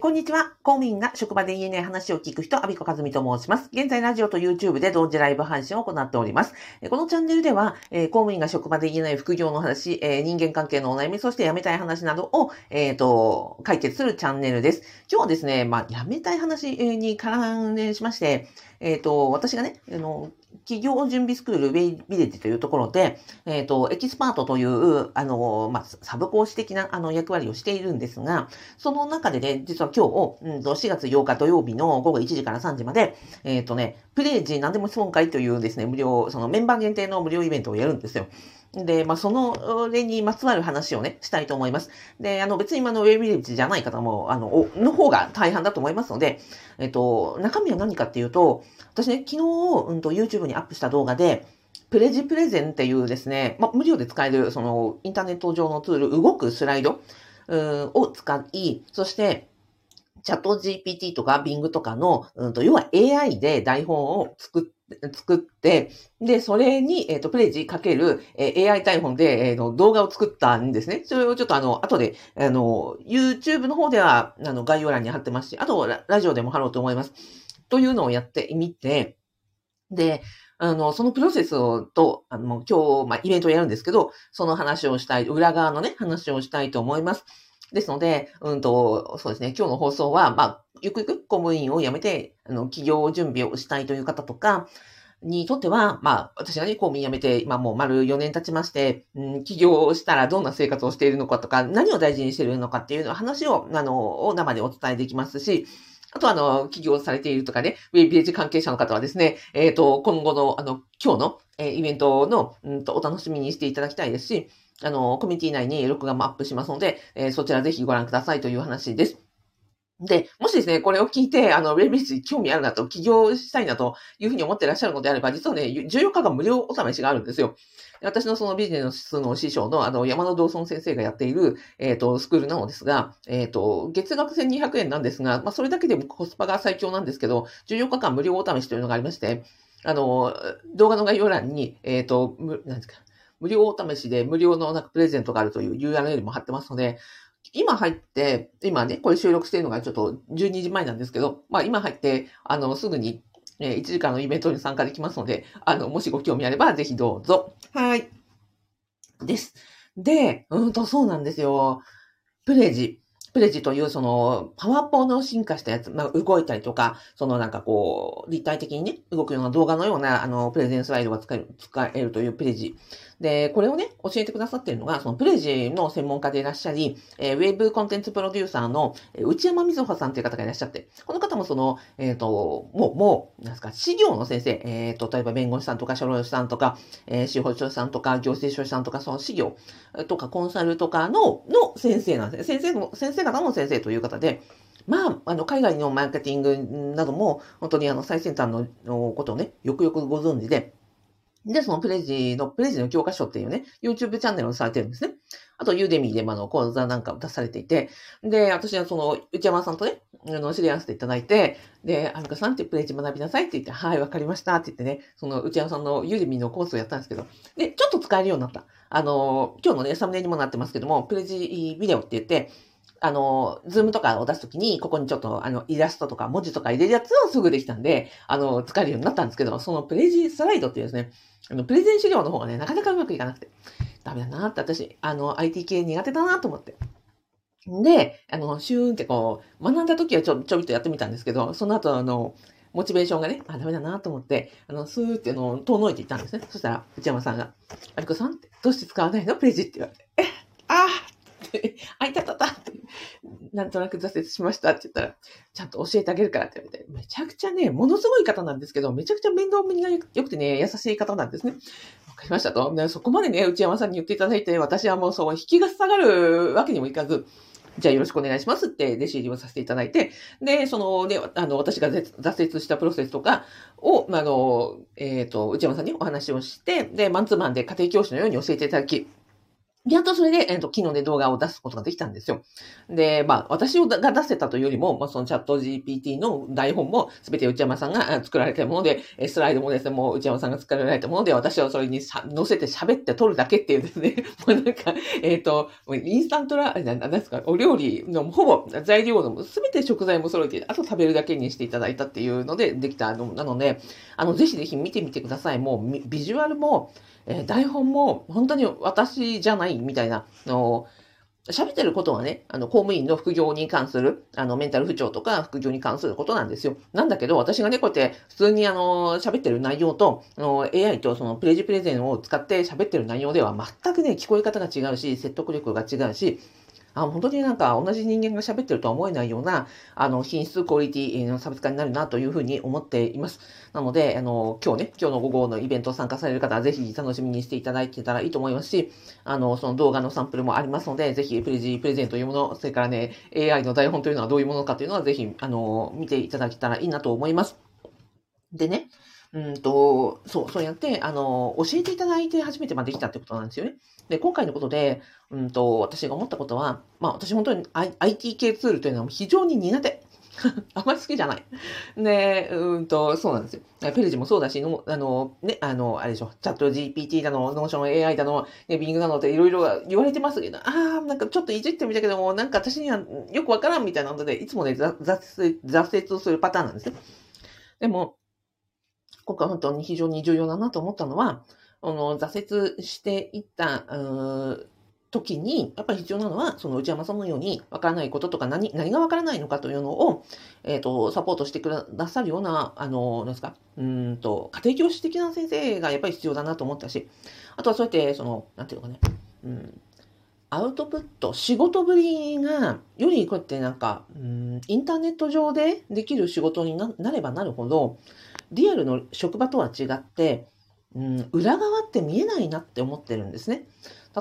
[0.00, 0.54] こんにちは。
[0.62, 3.68] 公務員が職場で言えない話を聞く人、アビ子和美と申します。
[3.70, 6.54] 現在、ラジオと YouTube で同時ライブ配信を行っております。
[6.88, 14.80] このチャンネルでは、公務員が職場で言えない副業の話、人間関係のお悩み、そして辞めたい話などを、えっ、ー、と、解決するチャンネルです。
[15.12, 18.48] 今日はですね、まあ、辞めたい話に関連しまして、
[18.80, 20.30] えっ、ー、と、私がね、あの、
[20.64, 38.26] 企業準備スクールウェイビレッジというところで、えっ、ー、と、エキスパートという、あの、まあ、サブ講師的な、あの、役割をしているんですが、その中でね、実は今日、うんと、4月8日土曜日の午後1時から3時まで、えっ、ー、とね、プレイジ何でも質問会というですね、無料、そのメンバー限定の無料イベントをやるんですよ。
[38.72, 41.90] で、まあ、その例にまつわる話をね、したいと思います。
[42.20, 46.40] で、あの、別に今のウェブビレッジじゃない方も、あの、の方が大半だと思いますので、
[46.78, 51.46] えっと、中身は何かっていうと、私ね、昨日、うんと、YouTube にアップした動画で、
[51.90, 57.00] プレジプレゼンっていうですね、まあ、無料で使える、その、インターネット上のツール、動くスライド、
[57.48, 59.48] うんを使い、そして、
[60.22, 64.70] チャット GPT とか Bing とかの、うんと、要は AI で台本を作って、
[65.12, 71.02] 作って、で、それに、えっ、ー、と、プレイジかける、えー、AI 台本で、えー、の動画を作ったんですね。
[71.04, 77.12] それをちょっとあの、後で、あの、YouTube の方では、あの、概要欄に貼ってますし、あとラ、ラジオでも貼ろうと思います。
[77.68, 79.16] というのをやってみて、
[79.92, 80.22] で、
[80.58, 87.24] あの、そのプロセスをと、あの、今日、まあ、イベントをやるんですけど、その話をしたい、裏側のね、話をしたいと思います。
[87.72, 94.68] ですので、うんと、そうですね、今日の放送は、まあ、ゆくゆく公務員を辞めて、あの、企業準備をしたいという方とか、
[95.22, 105.66] にとっては、まあ、私がね、公務員辞めて、今もう丸4年経ちまして、うん、起業したらどんな生活をしているのかとか、何を大事にしているのかっていうの話を、あの、生でお伝えできますし、
[106.12, 114.48] あとあの、起業されているとかね、ウェビレッジ関係者の方はですね、えっ、ー、と、今後の、あの、今日の、えー、イベントの、うんと、お楽しみにしていただきたいですし、
[114.82, 119.18] あの、コミュニティ内に録画もアップしますので、えー、そちらぜひご覧くださいという話です。
[120.00, 127.54] で、もしですね、これを聞いて、あの、ウェブビジに興味あるなと、起業したいなというふうに思ってらっしゃるのであれば、実はね、14日間無料お試しがあるんですよ。
[128.02, 139.42] 私のそのビジネスの師匠の、あの、山野道尊先生がやっている、えっ、ー、と、スクールなのですが、えっ、ー、と、月額1200円なんですが、まあ、それだけでもコスパが最強なんですけど、14日間無料お試しというのがありまして、
[139.84, 140.34] あの、
[140.74, 142.94] 動画の概要欄に、えっ、ー、と、なんですか、
[143.40, 146.98] 無料お試しで無料のなんかプレゼントがあるという URL も貼ってますので、
[147.52, 153.22] 今入って、今ね、これ収録してるのがちょっと12時前なんですけど、まあ今入って、あの、すぐに、
[153.58, 157.54] え1時間のイベントに参加できますので、あの、もしご興味あればぜひどうぞ。
[157.72, 158.08] はい。
[159.22, 159.54] です。
[159.96, 161.82] で、うんと、そうなんですよ。
[162.46, 163.00] プレジ。
[163.32, 172.76] プレジというそのパワポの進化したやつ、まあ、動いたりとか、そのなんかこう、立体的にね、動くような動画のようなあの、プレゼンスライドが使える、使えるというプレジ
[173.20, 189.56] で、これをね、教えてくださっているのが、そのプレジの専門家でいらっしゃり、えー、ウェブコンテンツプロデューサーの内山瑞穂さんという方がいらっしゃって、この方もその、えっ、ー、と、もう、もう、なんですか、資料の先生、えっ、ー、と、例えば弁護士さんとか書類士さんとか、えー、司法書士さんとか、行政書士さんとか、その資料
[190.08, 192.58] とかコンサルとかの、の先生なんですね。
[192.58, 194.40] 先生の、先生方の先生という方で、
[194.86, 196.56] まあ、あの、海外のマーケティング
[196.96, 198.50] なども、本当にあの、最先端
[198.84, 200.72] のことをね、よくよくご存知で、
[201.46, 205.14] で、その Prezi の、 Prezi の教科書っていうね、YouTube チャンネルをされてるんですね。
[205.56, 207.88] あと、 Udemy で、まあの、講座なんかを出されていて、
[208.22, 218.64] で、私はその、内山さんとね、あの、知り合わせていただいて、で、アミカさんって Prezi 学びなさいって言って、はい、わかりましたって言ってね、その、内山さんの Udemy のコースをやったんですけど、で、ちょっと使えるようになった。
[218.90, 222.50] あの、今日のね、サムネにもなってますけども、 Prezi Video って言って、
[223.02, 231.10] あの、 Zoom とかを出すときに、ここにちょっと、あの、イラストとか文字とか入れるやつをすぐできたんで、あの、使えるようになったんですけど、その Prezi スライドっていうですね、
[231.50, 233.48] あの、プレゼン資料の方がね、なかなかうまくいかなくて、
[234.04, 236.76] ダメだなって私、あの、IT 系苦手だなと思って。
[237.66, 242.34] で、あの、シューンってこう、学んだ時はちょ、ちょびっとやってみたんですけど、その後、あの、
[242.72, 246.46] モチベーションがね、あ、ダメだなと思って、あの、スーっての、遠のいていったんですね。
[246.50, 247.52] そしたら、内山さんが、
[247.96, 249.34] アリコさんって、どうして使わないの？
[249.36, 250.30] プレジって言われて、
[251.98, 252.72] あ、いたたたって、
[253.52, 255.14] なんとなく挫折しましたって言ったら、
[255.52, 261.54] ちゃんと教えてあげるからって言われて、めちゃくちゃね、ものすごい方なんですけど、めちゃくちゃ面倒見が良くてね、優しい方なんですね。
[262.08, 262.88] わかりましたと。
[262.88, 267.26] そこまでね、内山さんに言っていただいて、私はもうそう、引きが下がるわけにもいかず、
[267.78, 270.10] じゃあよろしくお願いしますって弟子入りをさせていただいて、
[270.40, 273.44] で、その、ね、あの、私が挫折したプロセスとか
[273.78, 279.06] を、あの、えっ、ー、と、内山さんにお話をして、で、マンツーマンで家庭教師のように教えていただき、
[279.88, 282.42] やっとそれで、えっ、ー、と、昨日で動画を出すことができたんですよ。
[282.90, 294.16] で、まあ、私が出せたというよりも、まあ、そのチャット GPT の台本も、すべて内山さんが作られたもので、スライドもですね、もう内山さんが作られたもので、私はそれに載せて喋って撮るだけっていうですね、
[294.46, 303.80] もうなんか、えっ、ー、と、インスタントラ、なんですか、お料理のほぼ材料のすべて食材も揃えて、あと食べるだけにしていただいたっていうのでできたのなので、
[304.18, 305.58] あの、ぜひぜひ見てみてください。
[305.58, 306.92] もう、ビジュアルも、
[307.26, 310.86] えー、台本も本当に私じゃないみたいなあの
[311.48, 316.76] 喋ってることはね、あの、公務員の副業に関する、あの、メンタル不調とか副業に関することなんですよ。
[316.92, 326.40] なんだけど、私がね、こうやって普通にあの、喋ってる内容と、あの、AI とそのプレジプレゼンを使って喋ってる内容では全くね、聞こえ方が違うし、説得力が違うし、
[326.94, 333.40] あ本当になんか同じ人間が喋ってるとは思えないような、あの、品質、クオリティの差別化になるなというふうに思っています。
[333.72, 338.90] なので、あの、今日ね、今日の午後のイベントを参加される方はぜひ楽しみにしていただけたらいいと思いますし、
[339.24, 347.56] あの、その動画のサンプルもありますので、ぜひプレジプレゼントというもの、それからね、AI の台本というのはどういうものかというのはぜひ、あの、見ていただけたらいいなと思います。
[348.52, 348.88] でね、
[349.32, 353.74] うんと、そう、そうやって、あの、教えていただいて初めてまできたってことなんですよね。
[354.08, 360.02] で、今回のことで、うんと、私が思ったことは、まあ私本当に IT 系ツールというのは非常に苦手。
[360.74, 361.44] あまり好きじゃない。
[361.96, 363.62] で、うんと、そうなんですよ。
[363.80, 373.00] Prezi もそうだし、のあの、ね、あの、あれでしょ、 ChatGPT だの、 Notion AI だの、ね、 Bing だのっていろいろ言われてますけど、ああ、なんかちょっといじってみたけども、なんか私には
[373.32, 376.96] よくわからんみたいなので、いつもね、挫折するパターンなんですね。
[377.80, 378.16] でも、
[379.24, 381.42] 今回本当に非常に重要だなと思ったのは、
[381.82, 383.84] あの、挫折していった、
[385.10, 390.24] 時に、やっぱり必要なのは、その内山さんのように、わからないこととか何、何がわからないのかというのを、
[390.62, 397.08] えっ、ー、と、サポートしてくださるような、あの、なんですか、うんと、家庭教師的な先生がやっぱり必要だなと思ったし、
[397.56, 399.00] あとはそうやって、その、なんていうかね、
[399.44, 399.80] うん、
[400.50, 407.98] アウトプット、仕事ぶりが、よりこうやってなんか、うん、インターネット上でできる仕事になればなるほど、
[408.52, 410.46] リアルの職場とは違って、
[410.94, 413.66] うん、裏側って見えないなって思ってるんですね。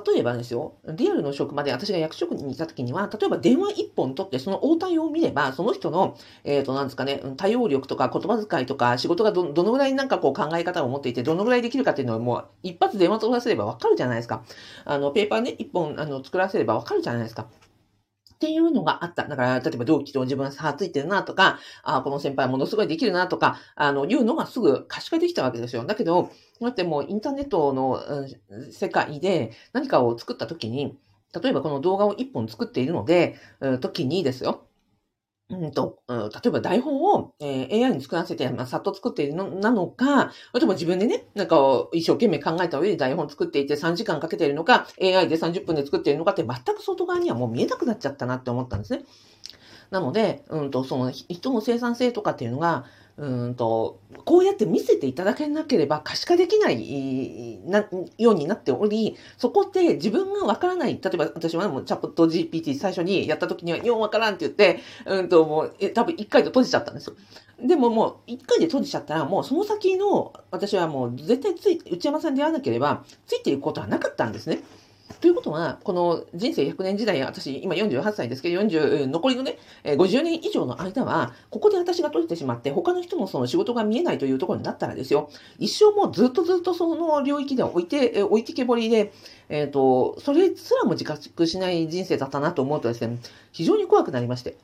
[0.06, 14.44] 例えばですよ、リアルの職場で私が役職にいた時には、例えば電話一本取ってその応対を見れば、その人の、えっ、ー、と、なんですかね、対応力とか言葉遣いとか仕事がど、どのぐらいなんかこう考え方を持っていて、どのぐらいできるかっていうのをもう一発電話取らせればわかるじゃないですか。
[14.86, 17.48] あの、ペーパーね、一本あの作らせればわかるじゃないですか。
[18.40, 19.26] っていうのがあった。
[19.28, 25.84] だから、例えば同期と自分は差ついてるなとか、あこの先輩ものすごいできるなとか、あの、いうのがすぐ可視化できたわけですよ。
[25.86, 26.30] だけど、
[26.62, 28.00] だってもうインターネットの、
[28.72, 30.96] 世界で何かを作った時に、
[31.44, 33.36] 例えばこの動画を一本作っているので、
[33.82, 34.69] 時にですよ。
[35.52, 49.04] うんと、うん、例えば台本を、え、AI に作らせて、まあ、さっと作っているのなのか、例えば自分でね、なんか一生懸命考えた上で台本作っていて3時間かけているのか、AI で30分で作っているのかって全く外側にはもう見えなくなっちゃったなって思ったんですね。
[49.92, 52.86] なので、うんと、その人の生産性とかっていうのが、
[53.20, 57.86] うんと、こうやって見せていただけなければ可視化できないな
[58.18, 61.02] ようになっており、そこって自分がわからない。
[61.04, 67.16] 例えば私はもうチャット GPT 最初にやった時には、ようわからんって言って、うんと、もう、多分一回で閉じちゃったんですよ。
[67.62, 74.64] でももう、一回で閉じちゃったら、もうその先の、私はもう絶対つい、内山さんで会わなければ、ついていくことはなかったんですね。
[75.22, 89.12] ということは、この人生100年時代、私、今48歳ですけど、40、残りのね、50年以上の間は、ここで私が閉じてしまって、他の人のその仕事が見えないというところになったらですよ、一生もうずっとずっとその領域で置いて、置いてけぼりで、
[89.50, 93.18] えっ、ー、と、それすらも自覚しない人生だったなと思うとですね、
[93.52, 94.58] 非常に怖くなりまして。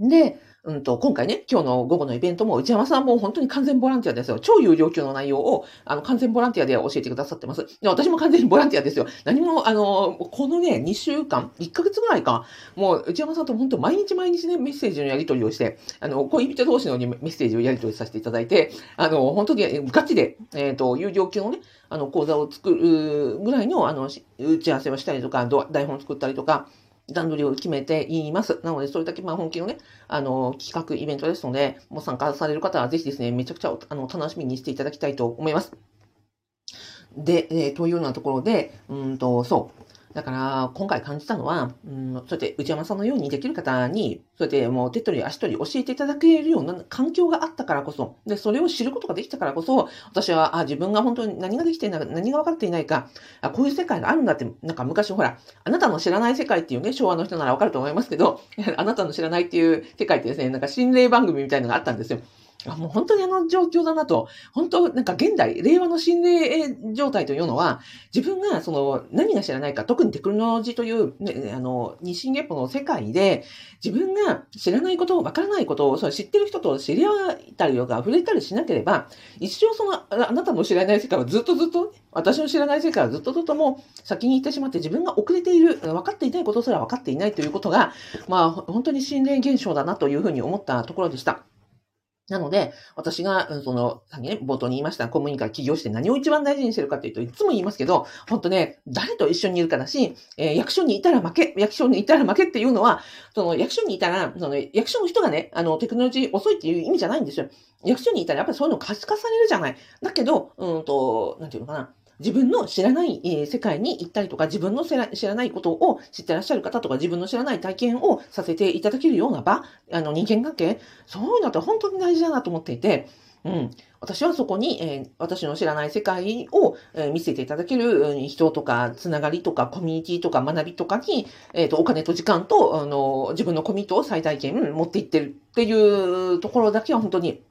[0.00, 4.38] で、うんと、今回ね、今日の午後のイベントも、内山さんも本当に完全ボランティアですよ。
[4.38, 7.66] 超有料級の内容を、あの、完全ボランティアで教えてくださってます。
[7.82, 9.06] で私も完全にボランティアですよ。
[9.24, 21.58] 何も、あの、このね、2週間、1ヶ月ぐらいか、もう、内山さんと本当毎日毎日ね、メッセージのやり取りをして、あの、恋人同士のようにメッセージをやり取りさせていただいて、あの、本当にガチで、えっ、ー、と、有料級のね、
[21.90, 26.68] あの、講座を作るぐらいの、あの、打ち合わせをしたりとか、台本作ったりとか、
[27.08, 28.60] 段取りを決めています。
[28.62, 35.72] なので、それだけまあ本気のね、あの、企画イベントですので、もう参加される方はぜひですね、めちゃくちゃあの楽しみにしていただきたいと思います。
[37.16, 39.84] で、えー、というようなところで、うんと、そう。
[40.14, 53.08] だから、今回感じたのは、うん、そうやって内山さんのようにできる方に、そうやってもう手取り足取り教えていただけるような環境があったからこそ、で、それを知ることができたからこそ、私は、あ、自分が本当に何ができていないか、何が分かっていないか、
[53.40, 58.40] あ、こういう世界があるんだって、なんか昔ほら、あなたの知らない世界っていうね、昭和の人ならわかると思いますけど、
[58.76, 62.20] あなたの知らないっていう世界ってですね、なんか心霊番組みたいなのがあったんですよ。
[62.66, 67.80] あもう本当にあの状況だなと、本当なんか現代、令和の心霊状態というのは、
[68.14, 73.44] 自分がその何が知らないか、特にテクノロジーという、ね、あの、日進月歩の世界で、
[73.84, 79.08] 自分が知らないことを、わからないことを、そ知ってる人と知り合ったりとか、触れたりしなければ、
[79.40, 87.92] 一生その、あなたの知らない世界はずっとずっと、私の知らない世界はずっとずっともう先に行ってしまって自分が遅れている、分かっていないことすら分かっていないということが、
[88.28, 91.42] まあ本当に心霊現象だなというふうに思ったところでした。
[92.28, 103.02] なので、私が、その、さっきね、冒頭に言いました、公務員から起業して何を一番大事にしてるかっていうと、いつも言いますけど、本当ね、誰と一緒にいるかだし、えー、役所にいたら負け、役所にいたら負けっていうのは、
[103.34, 107.48] その役所にいたら、その役所の人がね、あの、テクノロジー遅いっていう意味じゃないんですよ。
[107.84, 109.76] 役所にいたらやっぱりそういうの可視化されるじゃない。
[110.00, 111.94] だけど、うんと、なんていうのかな。
[112.20, 123.08] 自分の知らない世界に行ったりとか、自分の知らないことを知ってらっしゃる方とか、自分の知らない体験をさせていただけるような場、あの人間関係、そういうのって本当に大事だなと思っていて、
[123.44, 123.70] うん。
[124.00, 135.72] 私はそこに、えー、私の知らない世界を、えー、見せていただける人とか、つながりとか、コミュニティとか、学びとかに、えっ、ー、と、お金と時間と、あの、自分のコミットを最大限持っていってるってい
[136.34, 137.42] うところだけは本当に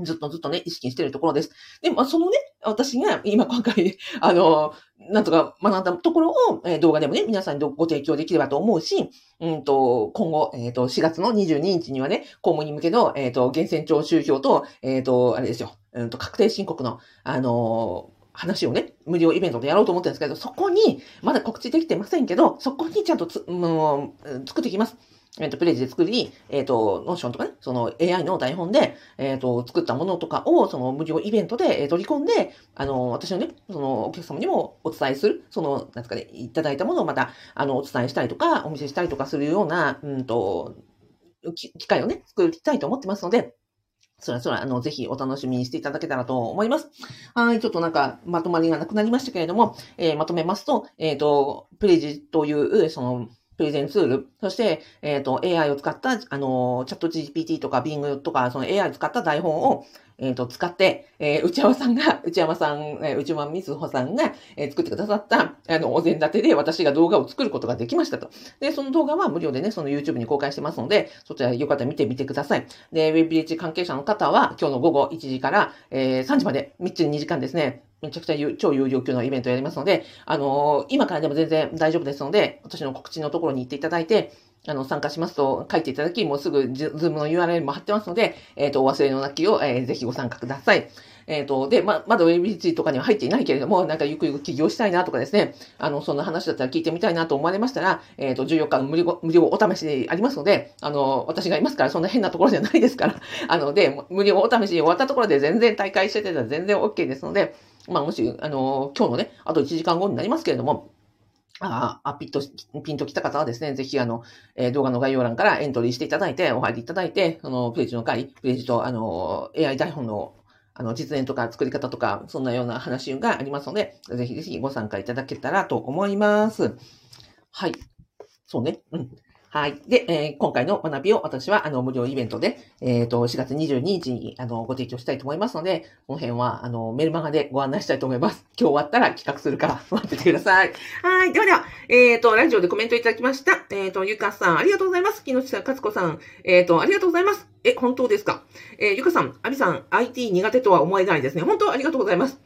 [0.00, 1.50] ずっとずっとね、意識してるところです。
[1.82, 2.38] で、まあ、そのね、
[2.68, 4.74] 私が今今回、 あの、
[5.10, 6.34] なんとか学んだところを、
[6.64, 9.10] えー、動画でもね、皆さんにご提供できればと思うし、
[9.40, 24.96] うんと、今後、えっ、ー、と、4月の22日にはね、公務に向けの、えっ、ー、と、源泉徴収票と、えっ、と、あれですよ、うんと、確定申告の、あの話をね、無料イベントでやろうと思ってるんですけど、そこに、まだ告知できてませんけど、そこにちゃんとつ、もう、作ってきます。
[25.40, 40.74] えっ、ー、と、 Prezi で作り、えっ、ー、と、 Notion とかね、その AI の台本で、えっ、と、作ったものとかを、その無料イベントで、え取り込んで、あの、私のね、そのお客様にもお伝えする、その、なんですかね、いただいたものをまた、あの、お伝えしたりとか、お見せしたりとかするような、うんと、
[41.54, 43.54] 機会をね、作りたいと思ってますので、
[44.20, 46.88] それそれ、あの、ぜひお楽しみにしていただけたらと思います。
[47.34, 59.84] はい、ちょっとなんか、まとまりがなくなりましたけれども、えー、まとめますと、えっ、ー、と、 Prezi という、その、プレゼンツール、そして、えっ、ー、と、AI を使った、あの、チャット GPT とか Bing とか、その AI を使った台本を、
[60.18, 68.30] えっ、ー、と、使って、えー、内山さんが、 内山さん、えー、内山みずほさんが、えー、作ってくださった、あの、お膳立てで私が動画を作ることができましたと。
[68.60, 72.66] で、その動画は無料でね、その YouTube に公開してますので、そちらよかったら見てみてください。
[72.92, 84.32] で、ウェブリッジ関係者の方は、今日の午後1時から、えー、3時まで、みっちり2時間ですね、めちゃくちゃ超有料級のイベントやりますので、あのー、今からでも全然大丈夫ですので、私の告知のところに行っていただいて、
[84.66, 90.88] あの、参加しますと書いていただき、もうすぐ、ズームの URL も貼ってますので、えっ、ー、と、お忘れのなきを、えー、ぜひご参加ください。
[91.26, 107.54] えっ、ー、と、で、ま、まだウェブリッジとかには入っていないけれども、なんかゆくゆく起業したいなとかですね、あの、そんな話だったら聞いてみたいなと思われましたら、えっ、ー、と、14日の無料、無料お試しでありますので、あの、私がいますから、そんな変なところじゃないですから、あの、で、無料お試し終わったところで全然大会してたら全然 OK ですので、
[107.88, 110.90] まあ、もし、あの、今日のね、あと1時間後になりますけれども、
[111.60, 112.40] ああ、ピッと、
[112.82, 114.22] ピンと来た方はですね、ぜひあの、
[114.56, 120.34] えー、動画の概要欄からエントリーしていただいて、お入りいただいて、そのページの回、ページと、あの、AI 台本の、
[120.74, 126.76] あの、実演とか作り方とか、そんなような話がありますので、ぜひぜひご参加いただけたらと思います。
[127.52, 127.74] はい。
[128.46, 128.80] そうね。
[128.92, 129.10] うん。
[129.50, 129.80] はい。
[129.88, 138.44] で、えー、今回の学びを私は、あの、無料イベントで、えっ、ー、と、4月22日に、あの、ご提供したいと思いますので、この辺は、あの、メルマガでご案内したいと思います。
[138.60, 140.72] 今日終わったら企画するから 待っててください。
[141.02, 141.32] はい。
[141.32, 143.64] ではでは、えっ、ー、と、ラジオでコメントいただきました。
[143.70, 145.24] えっ、と、ゆかさん、ありがとうございます。
[145.24, 147.48] 木下かつこさん、えっ、と、ありがとうございます。
[147.64, 148.44] え、本当ですか？
[148.78, 151.42] えゆかさん、あびさん、IT 苦手とは思えないですね。
[151.42, 152.38] 本当ありがとうございます。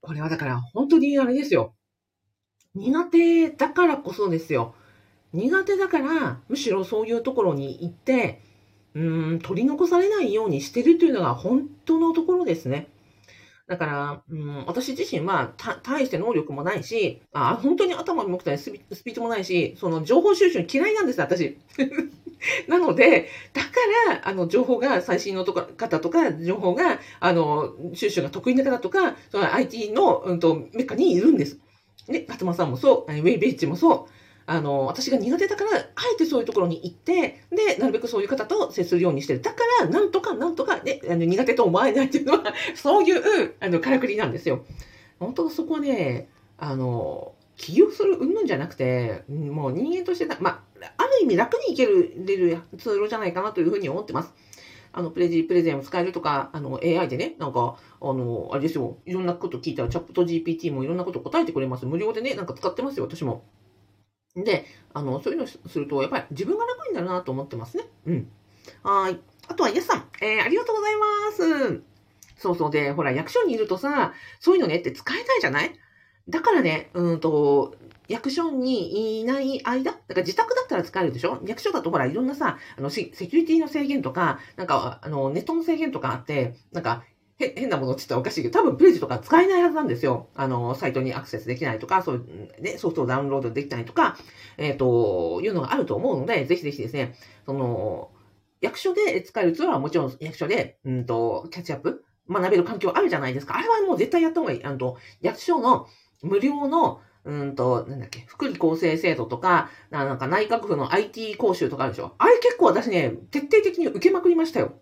[0.00, 1.74] これはだから、本当にあれですよ。
[2.74, 4.74] 苦手だからこそですよ。
[5.32, 8.42] 苦手だから、むしろそういうところに行って、
[8.94, 12.88] うん、取り残されないようにしてるというのが本当のところですね。
[13.68, 15.52] だから、うん、私自身は、
[15.84, 21.56] 大して能力もないし、あ本当に頭に持くたスピードもないし、その情報収集嫌いなんです、私。
[22.66, 23.68] なので、だか
[24.08, 31.60] ら、あの、情報が、最新のとか方とか、情報が、あの、収集が得意な方とか、その IT の、うんと、メカにいるんです。
[32.08, 34.19] で、勝間さんもそう、ウェイベイチもそう、
[34.50, 39.40] あの、私が苦手だから、あえてそういうところに行って、で、なるべくそういう方と接するようにしてる。
[39.40, 44.64] だから、なんとかなんとか、ね、あの苦手と思われないっていうのは、 そういう、あの、からくりなんですよ。
[45.20, 46.28] 本当そこはね、
[46.58, 50.60] あの、起業するうんじゃなくて、もう人間としてまあ、
[50.96, 54.34] ある意味楽にいける、れるツールじゃないかなというふうに思ってます。
[54.92, 61.86] あの、プレジ、プレゼンを使えるとか、あの、AI でね、なんか、あの、あれですよ、いろんなこと聞いたら、チャット GPT もいろんなこと答えてくれます。
[61.86, 63.44] 無料でね、なんか使ってますよ、私も。
[64.36, 67.84] で、あの、そういうのすると、やっぱり自分が楽になるなと思ってますね。
[68.06, 68.30] うん。
[68.82, 69.18] はい。
[69.48, 71.82] あとは、イエスさん、えー、ありがとうございます。
[72.36, 75.72] そうそうで、ほら、役所にいるとさ、そういうのねって使えないじゃない？
[76.28, 77.74] だからね、うんと、
[78.08, 81.42] 役所にいない間、だから自宅だったら使えるでしょ？
[81.46, 87.04] 役所だとほら、いろんなさ、あの、セキュリティの制限とか、なんか、あの、ネットの制限とかあって、なんか、
[87.40, 90.28] へ変なものって言ったらおかしいけど、多分ページとか使えないはずなんですよ。
[90.34, 92.18] あの、サイトにアクセスできないとか、そうい
[92.58, 94.16] う、ね、ソフトをダウンロードできないとか、
[94.58, 97.14] えっ、ー、と、いうのがあると思うので、ぜひぜひですね、
[97.46, 98.10] その、
[98.60, 103.56] 役所で使えるツールはもちろん役所で、うんと、キャッチアップ学べる環境あるじゃないですか。
[103.56, 104.64] あれはもう絶対やった方がいい。
[104.64, 105.86] あの、役所の
[106.22, 114.72] 無料のうんと、なんだっけ、福利厚生制度とか、なんか内閣府の IT 講習とかあるでしょあれ結構私ね、徹底的に受けまくりましたよ。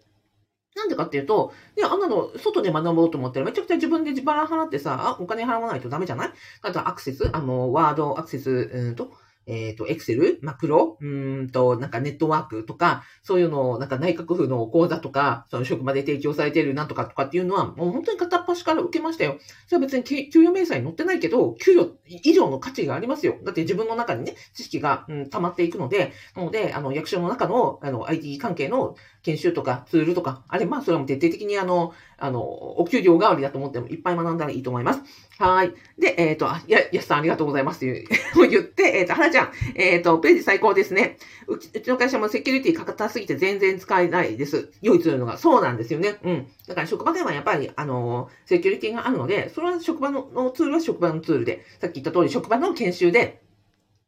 [0.76, 6.32] なんでかっていうと、ね、あんなの外で学ぼうと思ったらめちゃくちゃ自分で自腹払ってさ、あ、お金払わないとダメじゃない？
[6.62, 9.12] あとアクセス、あの、ワードアクセス、うんと、
[9.48, 19.38] えっ、ー、と、エクセル、マクロ、うんと、なんかネットワークとか、そういうのを、なんか内閣府の講座とか、その職場で提供されているなんとかとかっていうのは、もう本当に片っ端から受けましたよ。
[19.66, 23.38] それは別に給与明細に載ってないけど、給与以上の価値がありますよ。
[23.42, 28.96] だって自分の中にね、知識が、うん、溜まっていくので、なので、あの、役所の中の、あの、IT 関係の
[29.28, 35.02] 研修とかツールとか、あれ、まあ、それも徹底的にあの、あの、お給料代わりだと思ってもいっぱい学んだらいいと思います。
[35.38, 35.74] はい。
[35.98, 38.08] で、えっ、ー、と、や、やすさんありがとうございますという
[38.50, 41.18] 言って、えっ、ー、と、はなちゃん、えっ、ー、と、ページ最高ですね。
[41.46, 44.72] うち、うちの会社もセキュリティかかったすぎて全然使えないです。
[44.80, 45.36] 良いツールのが。
[45.36, 46.16] そうなんですよね。
[46.24, 46.46] うん。
[46.66, 53.42] だから職場ではやっぱり、あの、セキュリティがあるので、それは職場ののツールは職場のツールで、さっき言った通り職場の研修で、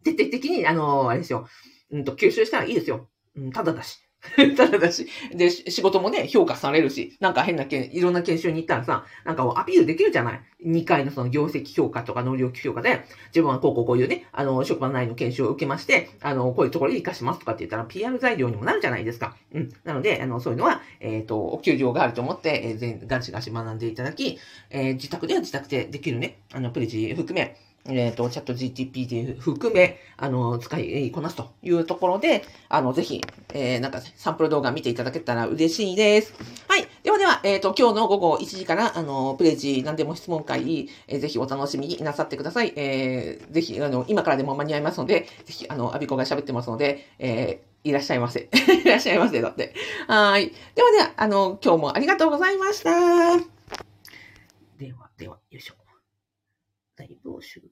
[0.02, 1.46] 徹底的に、あの、あれですよ、
[1.90, 3.08] うんと、吸収したらいいですよ。
[3.36, 4.00] うん、ただだし。
[4.56, 19.36] ただだし、で、仕事もね、評価されるし、なんか変なけん、いろんな研修に行ったらさ、なんかアピールできるじゃない ?2 回のその業績評価とか能力評価で、自分はこうこうこういうね、あの、職場内の研修を受けまして、あの、こういうところで活かしますとかって言ったら PR 材料にもなるじゃないですか。
[19.54, 19.72] うん。
[19.84, 27.56] なので、あの、そういうのは、えっ、ー、と、お給料があると思って、えー、全、ガチガチ学んでいただき、えー、自宅では自宅でできるね、あの、プレジ含め、
[27.86, 33.22] えっ、ー、と、チャット GTP で含め、あの、使いこなすというところで、あの、ぜひ、
[33.54, 36.34] えー、なんか、サンプル動画見ていただけたら嬉しいです。
[36.68, 36.86] はい。
[37.02, 42.72] ではでは、えっ、ー、と、今日の午後1時から、あの、プレイジ何でも質問会、えー、ぜひお楽しみになさってください。
[42.76, 48.50] えー、ぜひ、あの、今からでも間に合いますので、ぜひ、あの、アビコが喋ってますので、えー、いらっしゃいませ。
[48.84, 49.40] いらっしゃいませ。
[49.40, 49.72] だって。
[50.06, 50.52] はい。
[50.74, 52.90] ではでは、あの、今日もありがとうございました。
[54.76, 55.74] では、では、よいしょ。
[57.00, 57.69] ライブを終了。